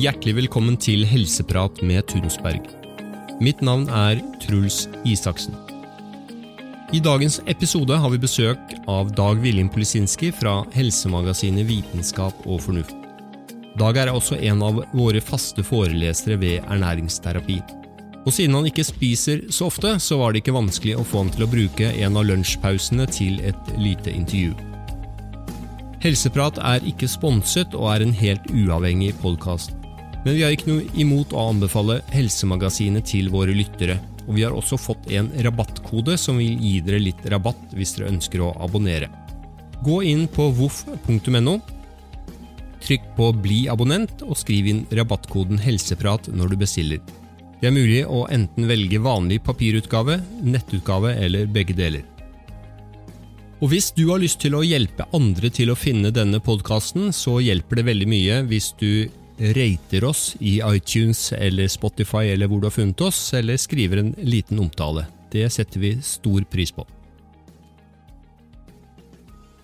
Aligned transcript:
Hjertelig 0.00 0.32
velkommen 0.38 0.78
til 0.80 1.02
Helseprat 1.04 1.82
med 1.84 2.06
Tunsberg. 2.08 2.62
Mitt 3.44 3.58
navn 3.60 3.82
er 3.92 4.22
Truls 4.40 4.86
Isaksen. 5.04 5.52
I 6.96 7.02
dagens 7.04 7.36
episode 7.44 7.98
har 8.00 8.08
vi 8.08 8.20
besøk 8.22 8.72
av 8.88 9.10
Dag 9.18 9.42
Viljen 9.42 9.68
Polisinski 9.68 10.30
fra 10.32 10.62
helsemagasinet 10.72 11.68
Vitenskap 11.68 12.46
og 12.46 12.62
fornuft. 12.64 12.94
Dag 13.76 13.98
er 14.00 14.08
også 14.14 14.38
en 14.40 14.64
av 14.64 14.80
våre 14.96 15.20
faste 15.20 15.60
forelesere 15.68 16.38
ved 16.40 16.64
ernæringsterapi. 16.64 17.58
Og 18.24 18.32
siden 18.32 18.56
han 18.56 18.70
ikke 18.70 18.86
spiser 18.88 19.42
så 19.52 19.68
ofte, 19.68 19.98
så 20.00 20.16
var 20.22 20.32
det 20.32 20.40
ikke 20.40 20.56
vanskelig 20.56 20.94
å 20.96 21.04
få 21.04 21.26
han 21.26 21.34
til 21.34 21.44
å 21.44 21.50
bruke 21.50 21.90
en 21.92 22.16
av 22.16 22.24
lunsjpausene 22.30 23.04
til 23.12 23.36
et 23.52 23.74
lite 23.76 24.16
intervju. 24.16 24.56
Helseprat 26.00 26.62
er 26.64 26.88
ikke 26.88 27.10
sponset 27.18 27.76
og 27.76 27.90
er 27.92 28.06
en 28.06 28.16
helt 28.16 28.48
uavhengig 28.48 29.12
podkast. 29.20 29.76
Men 30.24 30.36
vi 30.36 30.42
har 30.44 30.52
ikke 30.52 30.68
noe 30.68 30.86
imot 31.00 31.32
å 31.32 31.46
anbefale 31.48 32.00
Helsemagasinet 32.12 33.06
til 33.08 33.30
våre 33.32 33.54
lyttere, 33.56 33.96
og 34.26 34.36
vi 34.36 34.44
har 34.44 34.54
også 34.54 34.76
fått 34.80 35.08
en 35.16 35.30
rabattkode 35.46 36.18
som 36.20 36.40
vil 36.40 36.58
gi 36.60 36.76
dere 36.84 37.00
litt 37.00 37.24
rabatt 37.32 37.72
hvis 37.76 37.96
dere 37.96 38.10
ønsker 38.12 38.44
å 38.44 38.52
abonnere. 38.60 39.08
Gå 39.80 40.02
inn 40.04 40.26
på 40.28 40.50
voff.no, 40.58 41.54
trykk 42.84 43.06
på 43.16 43.32
'bli 43.32 43.62
abonnent' 43.72 44.22
og 44.26 44.36
skriv 44.36 44.68
inn 44.68 44.84
rabattkoden 44.92 45.60
'helseprat' 45.60 46.28
når 46.36 46.52
du 46.52 46.56
bestiller. 46.56 47.00
Det 47.60 47.68
er 47.68 47.76
mulig 47.76 48.04
å 48.08 48.26
enten 48.32 48.68
velge 48.68 49.00
vanlig 49.00 49.42
papirutgave, 49.44 50.20
nettutgave 50.42 51.12
eller 51.16 51.46
begge 51.46 51.76
deler. 51.76 52.04
Og 53.60 53.68
Hvis 53.68 53.90
du 53.92 54.06
har 54.08 54.20
lyst 54.20 54.40
til 54.40 54.54
å 54.56 54.64
hjelpe 54.64 55.04
andre 55.12 55.50
til 55.52 55.70
å 55.70 55.76
finne 55.76 56.08
denne 56.10 56.40
podkasten, 56.40 57.12
så 57.12 57.40
hjelper 57.44 57.76
det 57.76 57.84
veldig 57.84 58.08
mye 58.08 58.38
hvis 58.48 58.72
du 58.80 59.08
rater 59.40 60.04
oss 60.04 60.36
i 60.40 60.60
iTunes 60.60 61.32
eller 61.32 61.68
Spotify 61.68 62.28
eller 62.34 62.46
hvor 62.46 62.60
du 62.60 62.68
har 62.68 62.76
funnet 62.76 63.00
oss, 63.00 63.32
eller 63.34 63.56
skriver 63.56 64.02
en 64.02 64.14
liten 64.22 64.60
omtale. 64.60 65.06
Det 65.32 65.48
setter 65.52 65.80
vi 65.80 65.96
stor 66.02 66.44
pris 66.50 66.72
på. 66.72 66.86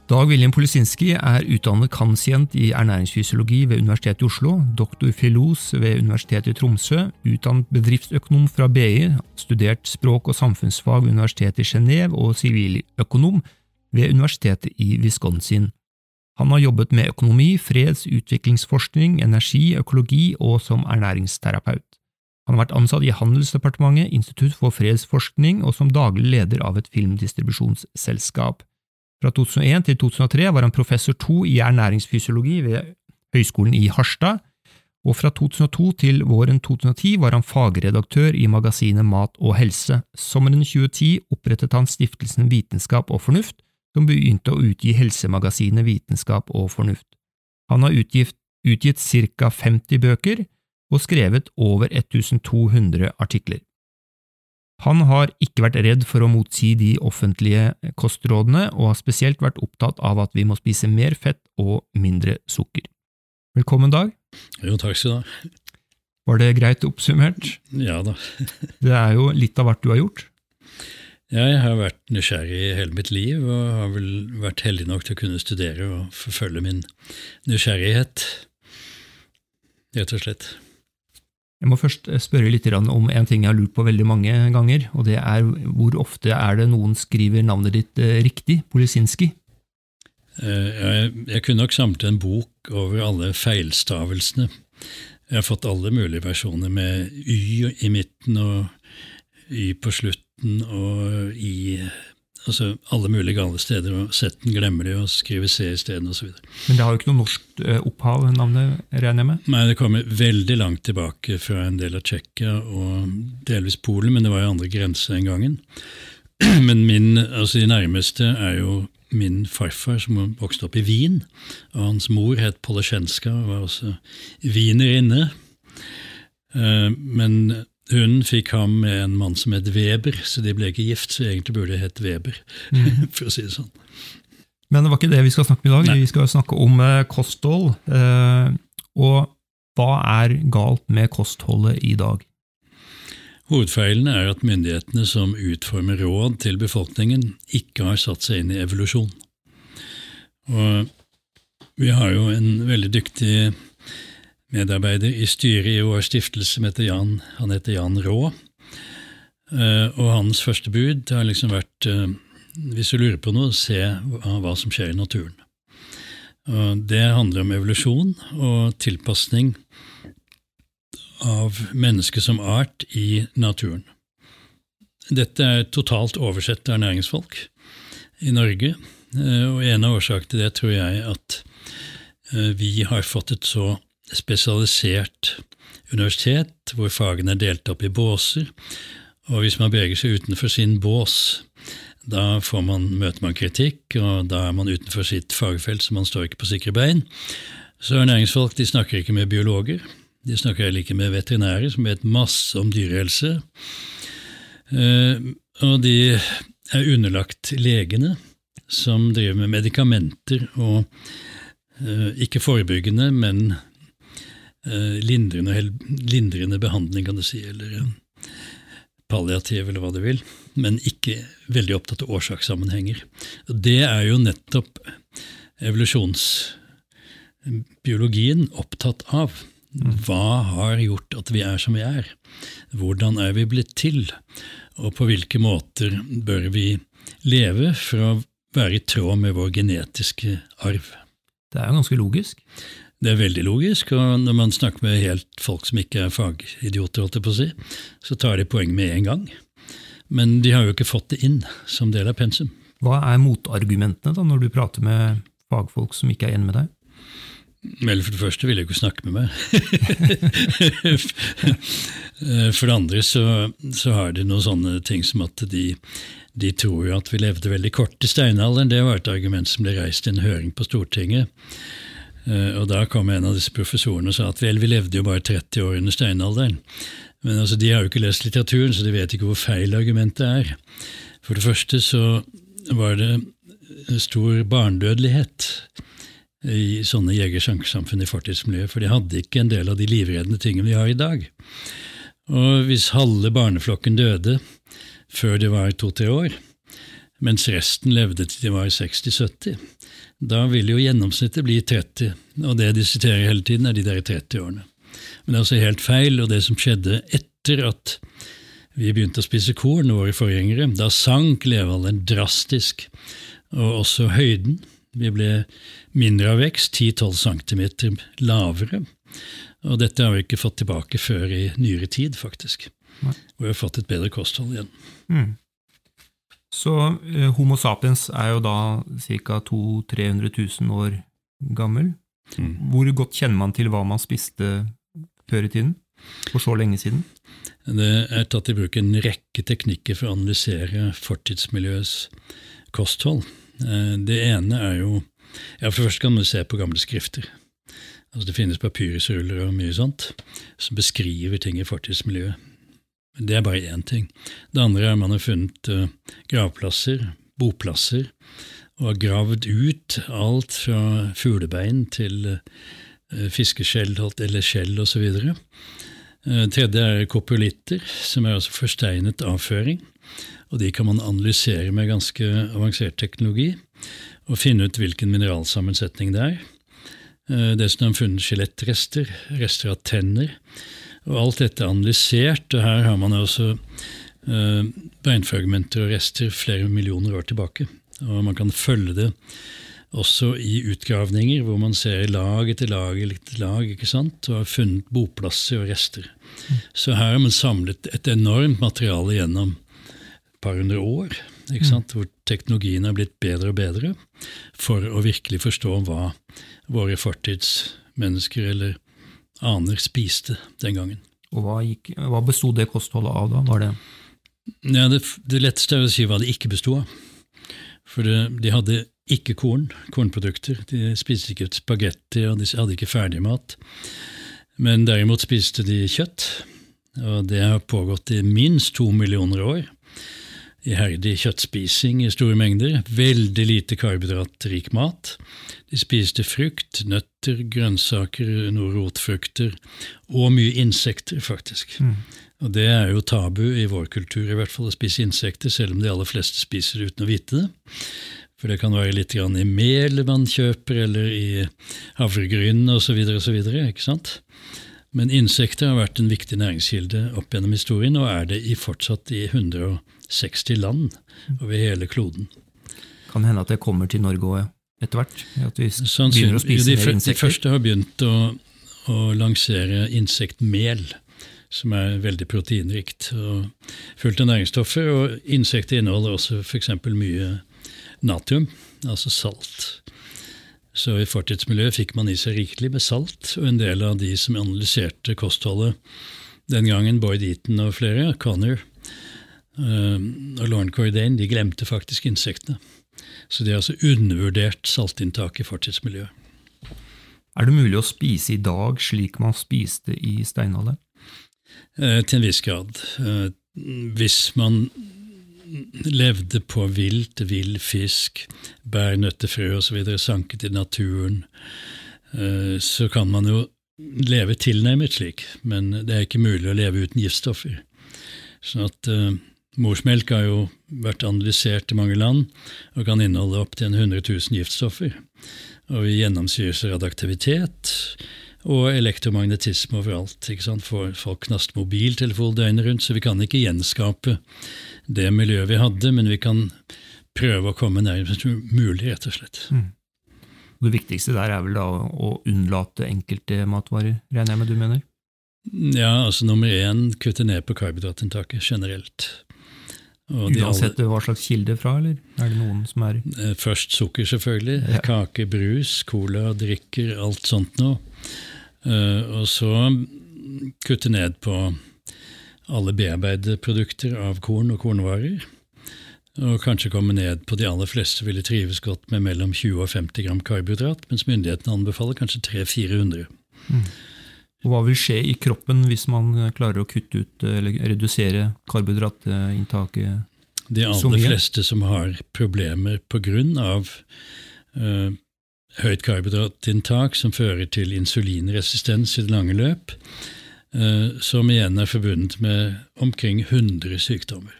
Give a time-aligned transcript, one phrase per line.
[0.06, 5.98] Dag William Polisinski er utdannet kansient i ernæringsfysiologi ved Universitetet i Oslo, doktor filos ved
[5.98, 12.14] Universitetet i Tromsø, utdannet bedriftsøkonom fra BI, studert språk og samfunnsfag ved Universitetet i Genéve
[12.14, 13.42] og siviløkonom
[13.92, 15.72] ved Universitetet i Wisconsin.
[16.36, 21.84] Han har jobbet med økonomi, freds-, utviklingsforskning, energi, økologi og som ernæringsterapeut.
[22.46, 26.90] Han har vært ansatt i Handelsdepartementet, Institutt for fredsforskning og som daglig leder av et
[26.94, 28.62] filmdistribusjonsselskap.
[29.22, 32.92] Fra 2001 til 2003 var han professor to i ernæringsfysiologi ved
[33.34, 34.44] Høgskolen i Harstad,
[35.06, 40.00] og fra 2002 til våren 2010 var han fagredaktør i magasinet Mat og helse.
[40.18, 43.62] Sommeren 2010 opprettet han stiftelsen Vitenskap og fornuft,
[43.96, 47.08] som begynte å utgi helsemagasinet Vitenskap og fornuft.
[47.72, 48.36] Han har utgitt,
[48.66, 49.00] utgitt
[49.40, 49.48] ca.
[49.48, 50.44] 50 bøker
[50.92, 53.64] og skrevet over 1200 artikler.
[54.84, 59.56] Han har ikke vært redd for å motsi de offentlige kostrådene, og har spesielt vært
[59.64, 62.84] opptatt av at vi må spise mer fett og mindre sukker.
[63.56, 64.12] Velkommen, Dag.
[64.60, 65.54] Jo, takk skal du ha.
[66.28, 67.54] Var det greit oppsummert?
[67.72, 68.16] Ja da.
[68.84, 70.26] det er jo litt av hvert du har gjort?
[71.34, 75.18] Jeg har vært nysgjerrig hele mitt liv, og har vel vært heldig nok til å
[75.18, 76.84] kunne studere og forfølge min
[77.50, 78.22] nysgjerrighet,
[79.98, 80.46] rett og slett.
[81.58, 84.86] Jeg må først spørre litt om en ting jeg har lurt på veldig mange ganger,
[84.94, 89.32] og det er hvor ofte er det noen skriver navnet ditt eh, riktig, Polisinski?
[90.44, 94.46] Eh, jeg, jeg kunne nok samlet en bok over alle feilstavelsene.
[95.26, 101.32] Jeg har fått alle mulige versjoner med Y i midten og Y på slutten og
[101.36, 101.80] I
[102.46, 106.30] altså alle mulige gale steder, og Z-en glemmer de og skriver C isteden osv.
[106.68, 109.48] Men det har jo ikke noe norsk eh, opphav, navnet, regner jeg med?
[109.52, 113.08] Nei, det kommer veldig langt tilbake fra en del av Tsjekkia og
[113.48, 115.56] delvis Polen, men det var jo andre grenser den gangen.
[116.68, 118.82] Men min, altså de nærmeste er jo
[119.16, 121.22] min farfar, som vokste opp i Wien.
[121.72, 123.94] Og hans mor het Polosjenska og var også
[124.44, 125.30] wienerinne.
[126.52, 130.86] Eh, men hun fikk ham med en mann som het Weber, så de ble ikke
[130.88, 132.38] gift, så egentlig burde det hett Weber,
[132.74, 133.06] mm.
[133.16, 133.70] for å si det sånn.
[134.74, 135.90] Men det var ikke det vi skal snakke om i dag.
[135.90, 136.00] Nei.
[136.02, 137.68] Vi skal snakke om eh, kosthold.
[137.86, 138.48] Eh,
[138.98, 139.28] og
[139.78, 139.90] hva
[140.24, 142.24] er galt med kostholdet i dag?
[143.46, 148.58] Hovedfeilen er at myndighetene som utformer råd til befolkningen, ikke har satt seg inn i
[148.64, 149.12] evolusjon.
[150.50, 150.90] Og
[151.78, 153.36] vi har jo en veldig dyktig
[154.56, 158.30] medarbeider i styret i vår stiftelse heter Jan, han heter Jan Rå.
[159.52, 162.08] Uh, og hans første bud har liksom vært uh,
[162.72, 165.34] hvis du lurer på noe, se hva, som skjer i naturen.
[166.88, 169.50] Det handler om evolusjon og tilpasning
[171.26, 173.82] av mennesket som art i naturen.
[175.10, 177.36] Dette er totalt oversett av næringsfolk
[178.24, 178.72] i Norge,
[179.18, 181.42] uh, og en av årsakene til det tror jeg at
[182.58, 183.76] vi har fått et så
[184.14, 185.36] spesialisert
[185.92, 188.48] universitet, hvor fagene er delt opp i båser.
[189.30, 191.44] Og hvis man beveger seg utenfor sin bås,
[192.06, 196.28] da man, møter man kritikk, og da er man utenfor sitt fagfelt, så man står
[196.28, 197.02] ikke på sikre bein.
[197.82, 199.82] Så ernæringsfolk de snakker ikke med biologer.
[200.26, 203.36] De snakker heller ikke med veterinærer, som vet masse om dyrehelse.
[204.70, 205.26] Eh,
[205.66, 205.96] og de
[206.74, 208.16] er underlagt legene,
[208.66, 210.84] som driver med medikamenter og
[211.82, 213.54] eh, ikke forebyggende, men
[214.66, 215.70] lindrende,
[216.10, 217.70] lindrende, behandling, kan du si, eller
[219.10, 220.20] palliativ, eller hva du vil,
[220.58, 221.14] men ikke
[221.52, 222.98] veldig opptatt av årsakssammenhenger.
[223.46, 224.78] Det er jo nettopp
[225.62, 229.30] evolusjonsbiologien opptatt av.
[230.06, 232.04] Hva har gjort at vi er som vi er?
[232.74, 234.12] Hvordan er vi blitt til?
[234.80, 235.90] Og på hvilke måter
[236.26, 236.78] bør vi
[237.28, 238.22] leve for å
[238.56, 240.30] være i tråd med vår genetiske
[240.64, 240.86] arv?
[241.52, 242.36] Det er jo ganske logisk.
[243.04, 247.04] Det er veldig logisk, og når man snakker med helt folk som ikke er fagidioter,
[247.04, 247.48] holdt jeg på å si,
[248.04, 249.26] så tar de poeng med en gang.
[250.08, 252.48] Men de har jo ikke fått det inn som del av pensum.
[252.84, 255.20] Hva er motargumentene da, når du prater med
[255.52, 256.68] fagfolk som ikke er enig med deg?
[257.82, 259.28] Vel, for det første vil de ikke snakke med meg.
[262.56, 263.24] for det andre så,
[263.74, 265.64] så, har de noen sånne ting som at de,
[266.38, 268.70] de tror jo at vi levde veldig kort i steinalderen.
[268.70, 271.26] Det var et argument som ble reist i en høring på Stortinget.
[272.26, 275.06] Eh, og Da kom en av disse professorene og sa at vel, vi levde jo
[275.06, 276.58] bare 30 år under steinalderen.
[277.24, 280.26] Men altså, de har jo ikke lest litteraturen, så de vet ikke hvor feil argumentet
[280.26, 280.52] er.
[281.26, 282.22] For det første så
[282.74, 283.20] var det
[284.02, 285.46] stor barndødelighet
[286.46, 290.68] i sånne jeger-sankersamfunn i fortidsmiljøet, for de hadde ikke en del av de livreddende tingene
[290.68, 291.24] vi har i dag.
[292.30, 294.38] Og hvis halve barneflokken døde
[295.12, 296.36] før de var to-tre år,
[297.24, 299.56] mens resten levde til de var 60-70,
[300.20, 302.12] da vil jo gjennomsnittet bli 30,
[302.44, 304.64] og det de siterer hele tiden, er de der 30-årene.
[305.24, 307.98] Men det er altså helt feil, og det som skjedde etter at
[308.76, 312.86] vi begynte å spise korn, våre forgjengere, da sank levealderen drastisk,
[313.56, 314.58] og også høyden.
[314.96, 315.30] Vi ble
[315.96, 318.82] mindre av vekst, 10-12 cm lavere.
[319.66, 322.68] Og dette har vi ikke fått tilbake før i nyere tid, faktisk.
[323.00, 324.70] Hvor vi har fått et bedre kosthold igjen.
[325.12, 325.34] Mm.
[326.56, 326.72] Så
[327.12, 328.56] eh, Homo sapiens er jo da
[329.04, 329.40] ca.
[329.44, 330.32] 200 000-300
[330.62, 331.00] 000 år
[331.56, 331.92] gammel.
[332.38, 332.54] Mm.
[332.72, 334.64] Hvor godt kjenner man til hva man spiste
[335.30, 335.74] før i tiden?
[336.30, 337.04] For så lenge siden?
[337.66, 341.94] Det er tatt i bruk en rekke teknikker for å analysere fortidsmiljøets
[342.76, 343.26] kosthold.
[343.60, 345.02] Eh, det ene er jo
[345.60, 347.26] ja, For først kan man se på gamle skrifter.
[348.14, 350.14] Altså Det finnes papyrusruller og mye sånt
[350.56, 352.38] som beskriver ting i fortidsmiljøet.
[353.16, 354.08] Det er bare én ting.
[354.52, 355.86] Det andre er at man har funnet uh,
[356.28, 358.10] gravplasser, boplasser,
[358.76, 360.80] og har gravd ut alt fra
[361.16, 365.06] fuglebein til uh, fiskeskjell eller skjell osv.
[366.26, 369.80] Uh, tredje er kopulitter, som er altså forsteinet avføring.
[370.52, 372.24] Og de kan man analysere med ganske
[372.54, 373.54] avansert teknologi
[374.26, 376.36] og finne ut hvilken mineralsammensetning det er.
[377.26, 379.10] Eh, dessuten har man funnet skjelettrester,
[379.40, 380.36] rester av tenner.
[381.06, 384.62] Og alt dette er analysert, og her har man også uh,
[385.06, 387.68] beinfragmenter og rester flere millioner år tilbake.
[388.04, 389.12] Og man kan følge det
[389.96, 394.28] også i utgravninger, hvor man ser lag etter lag etter lag ikke sant?
[394.28, 396.08] og har funnet boplasser og rester.
[396.74, 399.54] Så her har man samlet et enormt materiale gjennom
[399.86, 401.16] et par hundre år,
[401.54, 401.94] ikke sant?
[401.94, 403.94] hvor teknologien har blitt bedre og bedre,
[404.52, 406.10] for å virkelig forstå hva
[406.72, 408.76] våre fortidsmennesker eller
[409.44, 411.00] aner spiste den gangen.
[411.34, 413.42] Og Hva, gikk, hva besto det kostholdet av, da?
[413.48, 413.70] Var det
[414.62, 416.92] ja, det, det letteste er å si hva det ikke besto av.
[417.86, 420.60] For det, de hadde ikke korn, kornprodukter.
[420.70, 423.56] De spiste ikke spagetti, og de hadde ikke ferdigmat.
[424.62, 426.26] Men derimot spiste de kjøtt,
[427.02, 429.64] og det har pågått i minst to millioner år
[430.66, 435.14] iherdig kjøttspising i store mengder, veldig lite karbohydratrik mat.
[435.70, 439.54] De spiste frukt, nøtter, grønnsaker, noen rotfrukter
[440.10, 441.78] og mye insekter, faktisk.
[441.80, 441.96] Mm.
[442.44, 445.76] Og det er jo tabu i vår kultur, i hvert fall å spise insekter, selv
[445.76, 447.48] om de aller fleste spiser det uten å vite det.
[448.36, 451.46] For det kan være litt grann i mel man kjøper, eller i
[451.96, 452.98] havregryn osv.
[453.16, 453.38] osv.
[453.40, 454.18] Ikke sant?
[454.96, 459.12] Men insekter har vært en viktig næringskilde opp gjennom historien, og er det i fortsatt
[459.12, 459.26] i
[460.06, 460.96] 160 land
[461.40, 462.28] over hele kloden.
[463.10, 465.24] Kan hende at det kommer til Norge òg etter hvert?
[465.46, 467.12] At vi begynner å spise de, mer insekter?
[467.12, 468.14] De første har begynt å,
[468.92, 470.84] å lansere insektmel,
[471.48, 473.46] som er veldig proteinrikt og
[473.96, 474.90] fullt av næringsstoffer.
[474.92, 476.70] Og insekter inneholder også f.eks.
[476.84, 477.32] mye
[478.04, 478.48] natrium,
[478.86, 479.82] altså salt.
[480.76, 484.12] Så i fortidsmiljøet fikk man i seg rikelig med salt, og en del av de
[484.20, 485.78] som analyserte kostholdet
[486.52, 488.60] den gangen, Boyd Eaton og flere, Connor
[489.56, 492.58] og Lauren Cordain, de glemte faktisk insektene.
[493.28, 496.26] Så de har altså undervurdert saltinntaket i fortidsmiljøet.
[497.36, 500.78] Er det mulig å spise i dag slik man spiste i steinalderen?
[501.76, 502.78] Eh, til en viss grad.
[503.00, 503.28] Eh,
[503.96, 504.70] hvis man
[505.86, 508.24] levde på vilt, vill fisk,
[508.64, 511.24] bær, nøtter, frø osv., sanket i naturen,
[512.16, 513.44] eh, så kan man jo
[513.78, 517.58] leve tilnærmet slik, men det er ikke mulig å leve uten giftstoffer.
[518.40, 519.12] Sånn at uh,
[519.56, 520.38] Morsmelk har jo
[520.84, 522.26] vært analysert i mange land
[522.76, 524.96] og kan inneholde opptil 100 000 giftstoffer.
[525.72, 527.72] Og vi gjennomsyres av radioaktivitet,
[528.46, 530.22] Og elektromagnetisme overalt.
[530.30, 530.62] ikke sant?
[530.62, 534.20] For folk knaster mobiltelefon døgnet rundt, så vi kan ikke gjenskape
[534.86, 536.44] det miljøet vi hadde, men vi kan
[537.16, 538.22] prøve å komme nærmest
[538.52, 539.48] mulig, rett og slett.
[539.50, 539.72] Mm.
[540.62, 544.84] Det viktigste der er vel da å unnlate enkelte matvarer, regner jeg med du mener?
[545.74, 549.25] Ja, altså nummer én kutte ned på karbohydratinntaket generelt.
[550.06, 554.60] Uansett hva slags kilde fra, eller er det noen som er eh, Først sukker, selvfølgelig.
[554.76, 554.82] Ja.
[554.86, 557.80] Kake, brus, cola, drikker, alt sånt noe.
[558.66, 559.50] Uh, og så
[560.66, 561.34] kutte ned på
[562.46, 565.26] alle bearbeidede produkter av korn og kornvarer.
[566.22, 569.72] Og kanskje komme ned på de aller fleste ville trives godt med mellom 20 og
[569.74, 573.10] 50 gram karbohydrat, mens myndighetene anbefaler kanskje 300-400.
[573.50, 573.66] Mm.
[574.46, 580.04] Hva vil skje i kroppen hvis man klarer å kutte ut eller redusere karbohydratinntaket?
[580.48, 583.58] De aller fleste som har problemer pga.
[584.56, 584.94] Uh,
[585.60, 589.74] høyt karbohydratinntak som fører til insulinresistens i det lange løp,
[590.54, 594.36] uh, som igjen er forbundet med omkring 100 sykdommer.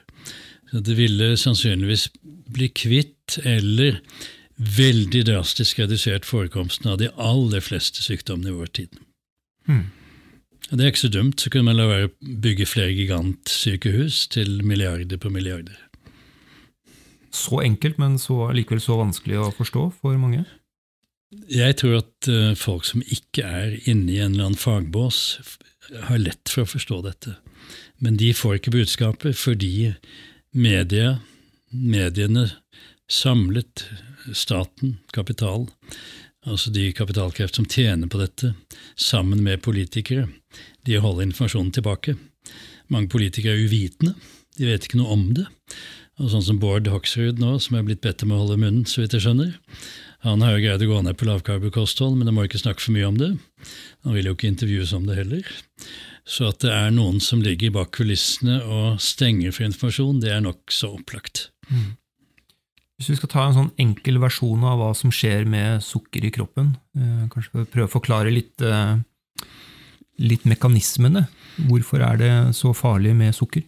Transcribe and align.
Så 0.71 0.83
det 0.87 0.97
ville 0.99 1.35
sannsynligvis 1.39 2.09
bli 2.53 2.71
kvitt 2.75 3.39
eller 3.45 4.01
veldig 4.57 5.27
drastisk 5.29 5.83
redusert 5.83 6.25
forekomsten 6.25 6.91
av 6.91 6.99
de 7.03 7.11
aller 7.21 7.61
fleste 7.61 8.03
sykdommene 8.03 8.55
i 8.55 8.57
vår 8.57 8.73
tid. 8.81 9.03
Hmm. 9.67 9.87
Det 10.71 10.83
er 10.83 10.91
ikke 10.91 11.05
så 11.05 11.13
dumt. 11.15 11.41
Så 11.41 11.51
kunne 11.51 11.69
man 11.69 11.79
la 11.79 11.87
være 11.91 12.09
å 12.09 12.15
bygge 12.43 12.67
flere 12.67 12.95
gigantsykehus 12.97 14.27
til 14.35 14.63
milliarder 14.67 15.21
på 15.23 15.31
milliarder. 15.31 15.79
Så 17.37 17.61
enkelt, 17.63 17.99
men 18.01 18.17
så, 18.19 18.49
likevel 18.57 18.81
så 18.83 18.97
vanskelig 18.99 19.39
å 19.43 19.53
forstå 19.55 19.89
for 20.01 20.17
mange? 20.19 20.47
Jeg 21.51 21.77
tror 21.81 21.99
at 22.01 22.29
uh, 22.31 22.55
folk 22.59 22.87
som 22.89 23.03
ikke 23.03 23.45
er 23.45 23.77
inne 23.85 24.15
i 24.15 24.21
en 24.23 24.33
eller 24.33 24.49
annen 24.49 24.61
fagbås, 24.61 25.39
har 26.09 26.19
lett 26.19 26.51
for 26.51 26.65
å 26.65 26.71
forstå 26.71 27.01
dette. 27.05 27.37
Men 28.03 28.19
de 28.19 28.33
får 28.35 28.59
ikke 28.59 28.75
budskapet 28.75 29.39
fordi 29.39 29.93
media, 30.57 31.19
mediene 31.71 32.49
samlet 33.11 33.85
staten, 34.35 34.97
kapital, 35.15 35.69
altså 36.47 36.73
de 36.75 36.89
kapitalkrefter 36.97 37.61
som 37.61 37.69
tjener 37.69 38.11
på 38.11 38.21
dette, 38.23 38.55
sammen 38.97 39.43
med 39.45 39.63
politikere, 39.67 40.29
de 40.87 40.99
holder 41.03 41.29
informasjonen 41.29 41.75
tilbake. 41.75 42.17
Mange 42.93 43.11
politikere 43.13 43.57
er 43.57 43.67
uvitende, 43.67 44.15
de 44.57 44.71
vet 44.71 44.87
ikke 44.87 45.01
noe 45.01 45.13
om 45.13 45.29
det. 45.37 45.47
Og 46.17 46.31
sånn 46.33 46.45
som 46.47 46.61
Bård 46.63 46.89
Hoksrud 46.89 47.43
nå, 47.43 47.59
som 47.61 47.77
er 47.77 47.85
blitt 47.85 48.01
bedt 48.05 48.25
om 48.25 48.33
å 48.33 48.41
holde 48.41 48.57
munnen, 48.63 48.87
så 48.89 49.03
vidt 49.03 49.17
jeg 49.17 49.27
skjønner. 49.27 49.57
Han 50.25 50.41
har 50.43 50.55
jo 50.55 50.63
greid 50.65 50.85
å 50.87 50.89
gå 50.89 51.01
ned 51.05 51.19
på 51.21 51.29
lavkarbokosthold, 51.29 52.17
men 52.17 52.31
han 52.31 52.39
må 52.39 52.47
ikke 52.47 52.63
snakke 52.63 52.83
for 52.83 52.97
mye 52.97 53.11
om 53.11 53.19
det. 53.21 53.35
Han 54.07 54.17
vil 54.17 54.31
jo 54.31 54.37
ikke 54.37 54.49
intervjues 54.49 54.95
om 54.97 55.05
det 55.07 55.19
heller. 55.19 55.51
Så 56.27 56.49
at 56.49 56.65
det 56.65 56.73
er 56.73 56.95
noen 56.95 57.21
som 57.23 57.45
ligger 57.45 57.75
bak 57.77 57.93
kulissene 57.95 58.59
og 58.65 59.03
stenger 59.03 59.53
for 59.55 59.69
informasjon, 59.69 60.23
det 60.25 60.33
er 60.35 60.43
nokså 60.43 60.95
opplagt. 60.97 61.51
Mm. 61.69 61.93
Hvis 62.97 63.11
vi 63.13 63.19
skal 63.19 63.29
ta 63.29 63.43
en 63.45 63.57
sånn 63.57 63.73
enkel 63.83 64.17
versjon 64.23 64.63
av 64.65 64.81
hva 64.81 64.93
som 64.97 65.13
skjer 65.13 65.45
med 65.49 65.85
sukker 65.85 66.25
i 66.25 66.33
kroppen, 66.33 66.77
eh, 66.97 67.27
kanskje 67.33 67.67
prøve 67.69 67.91
å 67.91 67.93
forklare 67.93 68.33
litt, 68.33 68.57
eh, 68.63 68.97
litt 70.19 70.45
mekanismene. 70.45 71.29
Hvorfor 71.69 72.01
er 72.01 72.17
det 72.17 72.55
så 72.57 72.73
farlig 72.73 73.15
med 73.15 73.35
sukker? 73.35 73.65